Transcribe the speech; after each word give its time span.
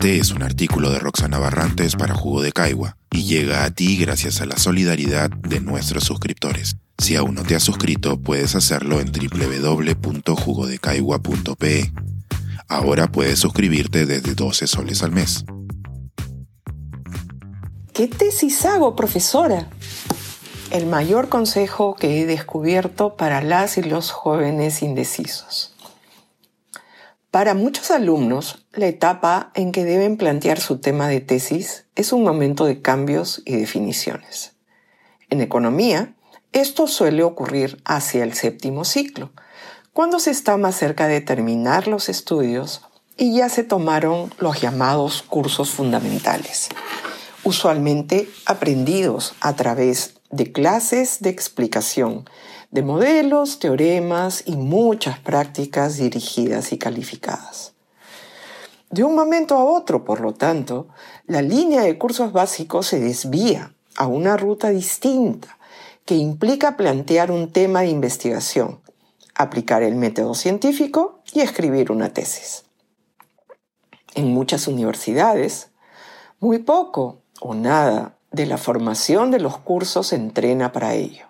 Este 0.00 0.16
es 0.16 0.30
un 0.30 0.42
artículo 0.42 0.90
de 0.90 0.98
Roxana 0.98 1.38
Barrantes 1.38 1.94
para 1.94 2.14
Jugo 2.14 2.40
de 2.40 2.52
Caigua 2.52 2.96
y 3.10 3.24
llega 3.24 3.64
a 3.64 3.70
ti 3.70 3.98
gracias 3.98 4.40
a 4.40 4.46
la 4.46 4.56
solidaridad 4.56 5.28
de 5.28 5.60
nuestros 5.60 6.04
suscriptores. 6.04 6.78
Si 6.96 7.16
aún 7.16 7.34
no 7.34 7.42
te 7.42 7.54
has 7.54 7.62
suscrito, 7.62 8.18
puedes 8.18 8.54
hacerlo 8.54 8.98
en 9.00 9.12
www.jugodecaigua.pe. 9.12 11.92
Ahora 12.66 13.12
puedes 13.12 13.40
suscribirte 13.40 14.06
desde 14.06 14.34
12 14.34 14.66
soles 14.68 15.02
al 15.02 15.12
mes. 15.12 15.44
¿Qué 17.92 18.08
tesis 18.08 18.64
hago, 18.64 18.96
profesora? 18.96 19.68
El 20.70 20.86
mayor 20.86 21.28
consejo 21.28 21.94
que 21.94 22.22
he 22.22 22.26
descubierto 22.26 23.18
para 23.18 23.42
las 23.42 23.76
y 23.76 23.82
los 23.82 24.12
jóvenes 24.12 24.82
indecisos. 24.82 25.74
Para 27.30 27.54
muchos 27.54 27.92
alumnos, 27.92 28.66
la 28.72 28.88
etapa 28.88 29.52
en 29.54 29.70
que 29.70 29.84
deben 29.84 30.16
plantear 30.16 30.58
su 30.58 30.78
tema 30.78 31.06
de 31.06 31.20
tesis 31.20 31.84
es 31.94 32.12
un 32.12 32.24
momento 32.24 32.64
de 32.64 32.82
cambios 32.82 33.42
y 33.44 33.54
definiciones. 33.54 34.54
En 35.28 35.40
economía, 35.40 36.16
esto 36.50 36.88
suele 36.88 37.22
ocurrir 37.22 37.80
hacia 37.84 38.24
el 38.24 38.34
séptimo 38.34 38.84
ciclo, 38.84 39.30
cuando 39.92 40.18
se 40.18 40.32
está 40.32 40.56
más 40.56 40.74
cerca 40.74 41.06
de 41.06 41.20
terminar 41.20 41.86
los 41.86 42.08
estudios 42.08 42.82
y 43.16 43.36
ya 43.36 43.48
se 43.48 43.62
tomaron 43.62 44.34
los 44.40 44.60
llamados 44.60 45.22
cursos 45.22 45.70
fundamentales, 45.70 46.68
usualmente 47.44 48.28
aprendidos 48.44 49.34
a 49.40 49.54
través 49.54 50.14
de 50.30 50.50
clases 50.50 51.20
de 51.20 51.30
explicación 51.30 52.24
de 52.70 52.82
modelos, 52.82 53.58
teoremas 53.58 54.44
y 54.46 54.56
muchas 54.56 55.18
prácticas 55.18 55.96
dirigidas 55.96 56.72
y 56.72 56.78
calificadas. 56.78 57.72
De 58.90 59.04
un 59.04 59.14
momento 59.14 59.56
a 59.56 59.64
otro, 59.64 60.04
por 60.04 60.20
lo 60.20 60.34
tanto, 60.34 60.88
la 61.26 61.42
línea 61.42 61.82
de 61.82 61.98
cursos 61.98 62.32
básicos 62.32 62.86
se 62.86 63.00
desvía 63.00 63.74
a 63.96 64.06
una 64.06 64.36
ruta 64.36 64.70
distinta 64.70 65.58
que 66.04 66.16
implica 66.16 66.76
plantear 66.76 67.30
un 67.30 67.52
tema 67.52 67.82
de 67.82 67.88
investigación, 67.88 68.80
aplicar 69.34 69.82
el 69.82 69.94
método 69.94 70.34
científico 70.34 71.20
y 71.32 71.40
escribir 71.40 71.92
una 71.92 72.12
tesis. 72.12 72.64
En 74.14 74.32
muchas 74.32 74.66
universidades, 74.66 75.70
muy 76.40 76.58
poco 76.58 77.22
o 77.40 77.54
nada 77.54 78.16
de 78.32 78.46
la 78.46 78.58
formación 78.58 79.30
de 79.30 79.40
los 79.40 79.58
cursos 79.58 80.08
se 80.08 80.16
entrena 80.16 80.72
para 80.72 80.94
ello. 80.94 81.29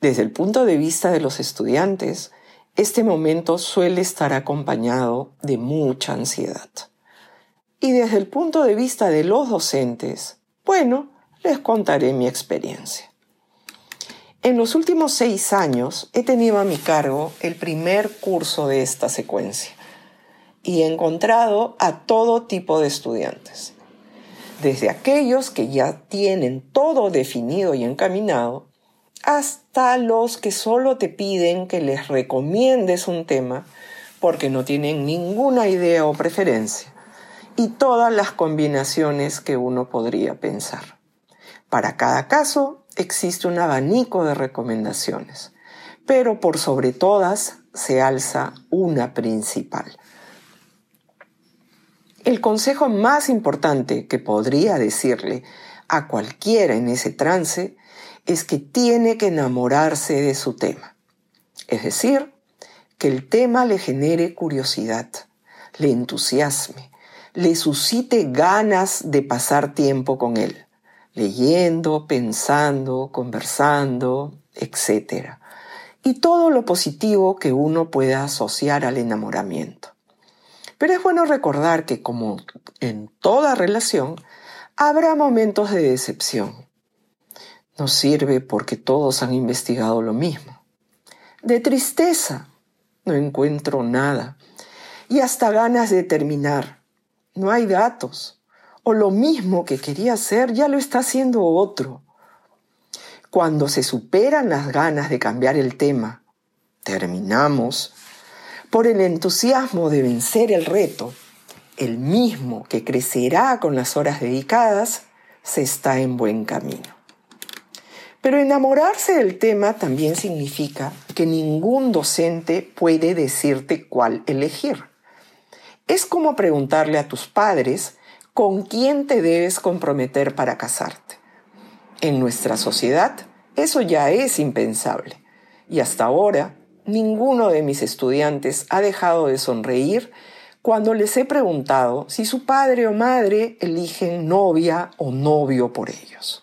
Desde 0.00 0.22
el 0.22 0.30
punto 0.30 0.64
de 0.64 0.78
vista 0.78 1.10
de 1.10 1.20
los 1.20 1.40
estudiantes, 1.40 2.32
este 2.74 3.04
momento 3.04 3.58
suele 3.58 4.00
estar 4.00 4.32
acompañado 4.32 5.32
de 5.42 5.58
mucha 5.58 6.14
ansiedad. 6.14 6.70
Y 7.80 7.92
desde 7.92 8.16
el 8.16 8.26
punto 8.26 8.64
de 8.64 8.74
vista 8.74 9.10
de 9.10 9.24
los 9.24 9.50
docentes, 9.50 10.38
bueno, 10.64 11.10
les 11.42 11.58
contaré 11.58 12.14
mi 12.14 12.26
experiencia. 12.26 13.12
En 14.42 14.56
los 14.56 14.74
últimos 14.74 15.12
seis 15.12 15.52
años 15.52 16.08
he 16.14 16.22
tenido 16.22 16.58
a 16.58 16.64
mi 16.64 16.78
cargo 16.78 17.30
el 17.40 17.54
primer 17.54 18.10
curso 18.10 18.68
de 18.68 18.80
esta 18.80 19.10
secuencia 19.10 19.72
y 20.62 20.80
he 20.80 20.86
encontrado 20.86 21.76
a 21.78 22.06
todo 22.06 22.46
tipo 22.46 22.80
de 22.80 22.88
estudiantes, 22.88 23.74
desde 24.62 24.88
aquellos 24.88 25.50
que 25.50 25.68
ya 25.68 26.00
tienen 26.08 26.62
todo 26.72 27.10
definido 27.10 27.74
y 27.74 27.84
encaminado, 27.84 28.69
hasta 29.22 29.98
los 29.98 30.38
que 30.38 30.50
solo 30.50 30.96
te 30.96 31.08
piden 31.08 31.68
que 31.68 31.80
les 31.80 32.08
recomiendes 32.08 33.08
un 33.08 33.26
tema 33.26 33.66
porque 34.20 34.50
no 34.50 34.64
tienen 34.64 35.06
ninguna 35.06 35.68
idea 35.68 36.04
o 36.04 36.12
preferencia, 36.12 36.92
y 37.56 37.68
todas 37.68 38.12
las 38.12 38.32
combinaciones 38.32 39.40
que 39.40 39.56
uno 39.56 39.88
podría 39.88 40.38
pensar. 40.40 40.98
Para 41.68 41.96
cada 41.96 42.28
caso 42.28 42.84
existe 42.96 43.48
un 43.48 43.58
abanico 43.58 44.24
de 44.24 44.34
recomendaciones, 44.34 45.52
pero 46.06 46.40
por 46.40 46.58
sobre 46.58 46.92
todas 46.92 47.58
se 47.72 48.02
alza 48.02 48.52
una 48.70 49.14
principal. 49.14 49.96
El 52.24 52.40
consejo 52.40 52.88
más 52.88 53.30
importante 53.30 54.06
que 54.06 54.18
podría 54.18 54.76
decirle 54.76 55.42
a 55.88 56.06
cualquiera 56.08 56.74
en 56.74 56.88
ese 56.88 57.10
trance 57.10 57.76
es 58.26 58.44
que 58.44 58.58
tiene 58.58 59.16
que 59.18 59.28
enamorarse 59.28 60.20
de 60.20 60.34
su 60.34 60.54
tema. 60.56 60.96
Es 61.68 61.82
decir, 61.82 62.32
que 62.98 63.08
el 63.08 63.28
tema 63.28 63.64
le 63.64 63.78
genere 63.78 64.34
curiosidad, 64.34 65.08
le 65.78 65.90
entusiasme, 65.90 66.90
le 67.34 67.54
suscite 67.54 68.26
ganas 68.30 69.10
de 69.10 69.22
pasar 69.22 69.74
tiempo 69.74 70.18
con 70.18 70.36
él 70.36 70.66
leyendo, 71.14 72.06
pensando, 72.06 73.10
conversando, 73.12 74.38
etc. 74.54 75.34
Y 76.02 76.20
todo 76.20 76.50
lo 76.50 76.64
positivo 76.64 77.36
que 77.36 77.52
uno 77.52 77.90
pueda 77.90 78.24
asociar 78.24 78.84
al 78.84 78.96
enamoramiento. 78.96 79.90
Pero 80.78 80.94
es 80.94 81.02
bueno 81.02 81.24
recordar 81.26 81.84
que 81.84 82.02
como 82.02 82.38
en 82.80 83.10
toda 83.20 83.54
relación, 83.54 84.16
habrá 84.76 85.14
momentos 85.14 85.70
de 85.72 85.82
decepción. 85.82 86.66
No 87.80 87.88
sirve 87.88 88.42
porque 88.42 88.76
todos 88.76 89.22
han 89.22 89.32
investigado 89.32 90.02
lo 90.02 90.12
mismo. 90.12 90.62
De 91.42 91.60
tristeza, 91.60 92.48
no 93.06 93.14
encuentro 93.14 93.82
nada. 93.82 94.36
Y 95.08 95.20
hasta 95.20 95.50
ganas 95.50 95.88
de 95.88 96.02
terminar. 96.02 96.82
No 97.34 97.50
hay 97.50 97.64
datos 97.64 98.42
o 98.82 98.92
lo 98.92 99.10
mismo 99.10 99.64
que 99.64 99.78
quería 99.78 100.12
hacer 100.12 100.52
ya 100.52 100.68
lo 100.68 100.76
está 100.76 100.98
haciendo 100.98 101.42
otro. 101.42 102.02
Cuando 103.30 103.66
se 103.66 103.82
superan 103.82 104.50
las 104.50 104.68
ganas 104.68 105.08
de 105.08 105.18
cambiar 105.18 105.56
el 105.56 105.78
tema, 105.78 106.22
terminamos, 106.82 107.94
por 108.68 108.86
el 108.86 109.00
entusiasmo 109.00 109.88
de 109.88 110.02
vencer 110.02 110.52
el 110.52 110.66
reto, 110.66 111.14
el 111.78 111.96
mismo 111.96 112.64
que 112.64 112.84
crecerá 112.84 113.58
con 113.58 113.74
las 113.74 113.96
horas 113.96 114.20
dedicadas, 114.20 115.04
se 115.42 115.62
está 115.62 115.98
en 116.00 116.18
buen 116.18 116.44
camino. 116.44 116.99
Pero 118.20 118.38
enamorarse 118.38 119.14
del 119.14 119.38
tema 119.38 119.74
también 119.74 120.14
significa 120.14 120.92
que 121.14 121.24
ningún 121.24 121.90
docente 121.90 122.62
puede 122.62 123.14
decirte 123.14 123.86
cuál 123.86 124.22
elegir. 124.26 124.84
Es 125.88 126.04
como 126.06 126.36
preguntarle 126.36 126.98
a 126.98 127.08
tus 127.08 127.26
padres 127.26 127.96
con 128.34 128.62
quién 128.62 129.06
te 129.06 129.22
debes 129.22 129.58
comprometer 129.58 130.34
para 130.34 130.58
casarte. 130.58 131.16
En 132.00 132.20
nuestra 132.20 132.56
sociedad 132.56 133.16
eso 133.56 133.80
ya 133.80 134.10
es 134.10 134.38
impensable 134.38 135.20
y 135.68 135.80
hasta 135.80 136.04
ahora 136.04 136.56
ninguno 136.86 137.48
de 137.48 137.62
mis 137.62 137.82
estudiantes 137.82 138.66
ha 138.70 138.80
dejado 138.80 139.26
de 139.26 139.38
sonreír 139.38 140.12
cuando 140.62 140.94
les 140.94 141.16
he 141.16 141.24
preguntado 141.24 142.06
si 142.08 142.24
su 142.24 142.44
padre 142.44 142.86
o 142.86 142.92
madre 142.92 143.56
eligen 143.60 144.28
novia 144.28 144.90
o 144.98 145.10
novio 145.10 145.72
por 145.72 145.90
ellos. 145.90 146.42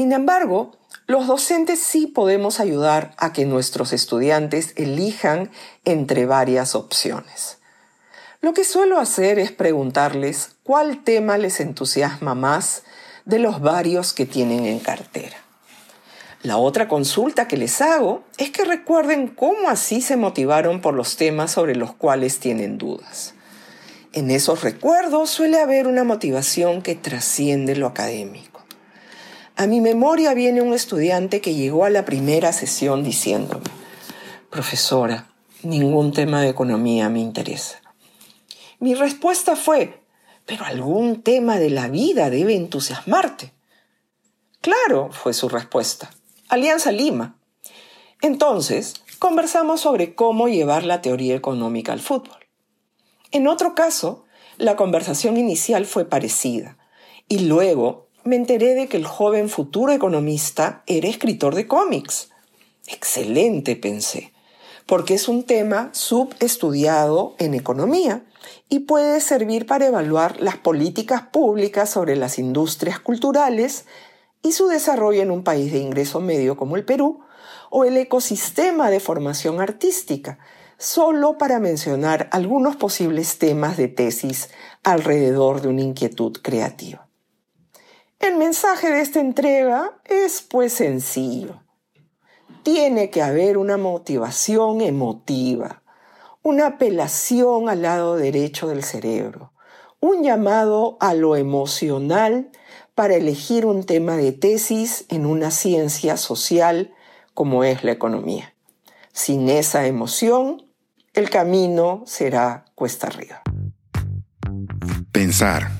Sin 0.00 0.12
embargo, 0.12 0.72
los 1.06 1.26
docentes 1.26 1.78
sí 1.78 2.06
podemos 2.06 2.58
ayudar 2.58 3.12
a 3.18 3.34
que 3.34 3.44
nuestros 3.44 3.92
estudiantes 3.92 4.72
elijan 4.76 5.50
entre 5.84 6.24
varias 6.24 6.74
opciones. 6.74 7.58
Lo 8.40 8.54
que 8.54 8.64
suelo 8.64 8.98
hacer 8.98 9.38
es 9.38 9.52
preguntarles 9.52 10.52
cuál 10.62 11.04
tema 11.04 11.36
les 11.36 11.60
entusiasma 11.60 12.34
más 12.34 12.82
de 13.26 13.40
los 13.40 13.60
varios 13.60 14.14
que 14.14 14.24
tienen 14.24 14.64
en 14.64 14.78
cartera. 14.78 15.36
La 16.42 16.56
otra 16.56 16.88
consulta 16.88 17.46
que 17.46 17.58
les 17.58 17.82
hago 17.82 18.24
es 18.38 18.50
que 18.50 18.64
recuerden 18.64 19.28
cómo 19.28 19.68
así 19.68 20.00
se 20.00 20.16
motivaron 20.16 20.80
por 20.80 20.94
los 20.94 21.18
temas 21.18 21.50
sobre 21.50 21.76
los 21.76 21.92
cuales 21.92 22.38
tienen 22.38 22.78
dudas. 22.78 23.34
En 24.14 24.30
esos 24.30 24.62
recuerdos 24.62 25.28
suele 25.28 25.60
haber 25.60 25.86
una 25.86 26.04
motivación 26.04 26.80
que 26.80 26.94
trasciende 26.94 27.76
lo 27.76 27.86
académico. 27.86 28.49
A 29.60 29.66
mi 29.66 29.82
memoria 29.82 30.32
viene 30.32 30.62
un 30.62 30.72
estudiante 30.72 31.42
que 31.42 31.54
llegó 31.54 31.84
a 31.84 31.90
la 31.90 32.06
primera 32.06 32.50
sesión 32.50 33.04
diciéndome, 33.04 33.66
profesora, 34.48 35.34
ningún 35.62 36.14
tema 36.14 36.40
de 36.40 36.48
economía 36.48 37.10
me 37.10 37.20
interesa. 37.20 37.78
Mi 38.78 38.94
respuesta 38.94 39.56
fue, 39.56 40.02
pero 40.46 40.64
algún 40.64 41.22
tema 41.22 41.58
de 41.58 41.68
la 41.68 41.88
vida 41.88 42.30
debe 42.30 42.54
entusiasmarte. 42.54 43.52
Claro, 44.62 45.10
fue 45.12 45.34
su 45.34 45.50
respuesta. 45.50 46.08
Alianza 46.48 46.90
Lima. 46.90 47.36
Entonces, 48.22 48.94
conversamos 49.18 49.82
sobre 49.82 50.14
cómo 50.14 50.48
llevar 50.48 50.84
la 50.84 51.02
teoría 51.02 51.34
económica 51.34 51.92
al 51.92 52.00
fútbol. 52.00 52.46
En 53.30 53.46
otro 53.46 53.74
caso, 53.74 54.24
la 54.56 54.76
conversación 54.76 55.36
inicial 55.36 55.84
fue 55.84 56.06
parecida, 56.06 56.78
y 57.28 57.40
luego 57.40 58.09
me 58.24 58.36
enteré 58.36 58.74
de 58.74 58.88
que 58.88 58.96
el 58.96 59.06
joven 59.06 59.48
futuro 59.48 59.92
economista 59.92 60.82
era 60.86 61.08
escritor 61.08 61.54
de 61.54 61.66
cómics. 61.66 62.30
Excelente, 62.86 63.76
pensé 63.76 64.32
porque 64.90 65.14
es 65.14 65.28
un 65.28 65.44
tema 65.44 65.90
subestudiado 65.92 67.36
en 67.38 67.54
economía 67.54 68.24
y 68.68 68.80
puede 68.80 69.20
servir 69.20 69.64
para 69.64 69.86
evaluar 69.86 70.40
las 70.40 70.56
políticas 70.56 71.22
públicas 71.22 71.88
sobre 71.88 72.16
las 72.16 72.40
industrias 72.40 72.98
culturales 72.98 73.84
y 74.42 74.50
su 74.50 74.66
desarrollo 74.66 75.22
en 75.22 75.30
un 75.30 75.44
país 75.44 75.70
de 75.70 75.78
ingreso 75.78 76.20
medio 76.20 76.56
como 76.56 76.74
el 76.74 76.84
Perú, 76.84 77.20
o 77.70 77.84
el 77.84 77.96
ecosistema 77.98 78.90
de 78.90 78.98
formación 78.98 79.60
artística, 79.60 80.40
solo 80.76 81.38
para 81.38 81.60
mencionar 81.60 82.28
algunos 82.32 82.74
posibles 82.74 83.38
temas 83.38 83.76
de 83.76 83.86
tesis 83.86 84.48
alrededor 84.82 85.60
de 85.60 85.68
una 85.68 85.82
inquietud 85.82 86.36
creativa. 86.42 87.09
El 88.20 88.36
mensaje 88.36 88.90
de 88.90 89.00
esta 89.00 89.18
entrega 89.18 89.98
es 90.04 90.42
pues 90.42 90.74
sencillo. 90.74 91.62
Tiene 92.62 93.08
que 93.08 93.22
haber 93.22 93.56
una 93.56 93.78
motivación 93.78 94.82
emotiva, 94.82 95.82
una 96.42 96.66
apelación 96.66 97.70
al 97.70 97.80
lado 97.80 98.16
derecho 98.16 98.68
del 98.68 98.84
cerebro, 98.84 99.54
un 100.00 100.22
llamado 100.22 100.98
a 101.00 101.14
lo 101.14 101.34
emocional 101.34 102.50
para 102.94 103.14
elegir 103.14 103.64
un 103.64 103.84
tema 103.84 104.18
de 104.18 104.32
tesis 104.32 105.06
en 105.08 105.24
una 105.24 105.50
ciencia 105.50 106.18
social 106.18 106.92
como 107.32 107.64
es 107.64 107.84
la 107.84 107.92
economía. 107.92 108.54
Sin 109.14 109.48
esa 109.48 109.86
emoción, 109.86 110.66
el 111.14 111.30
camino 111.30 112.02
será 112.04 112.66
cuesta 112.74 113.06
arriba. 113.06 113.40
Pensar, 115.10 115.79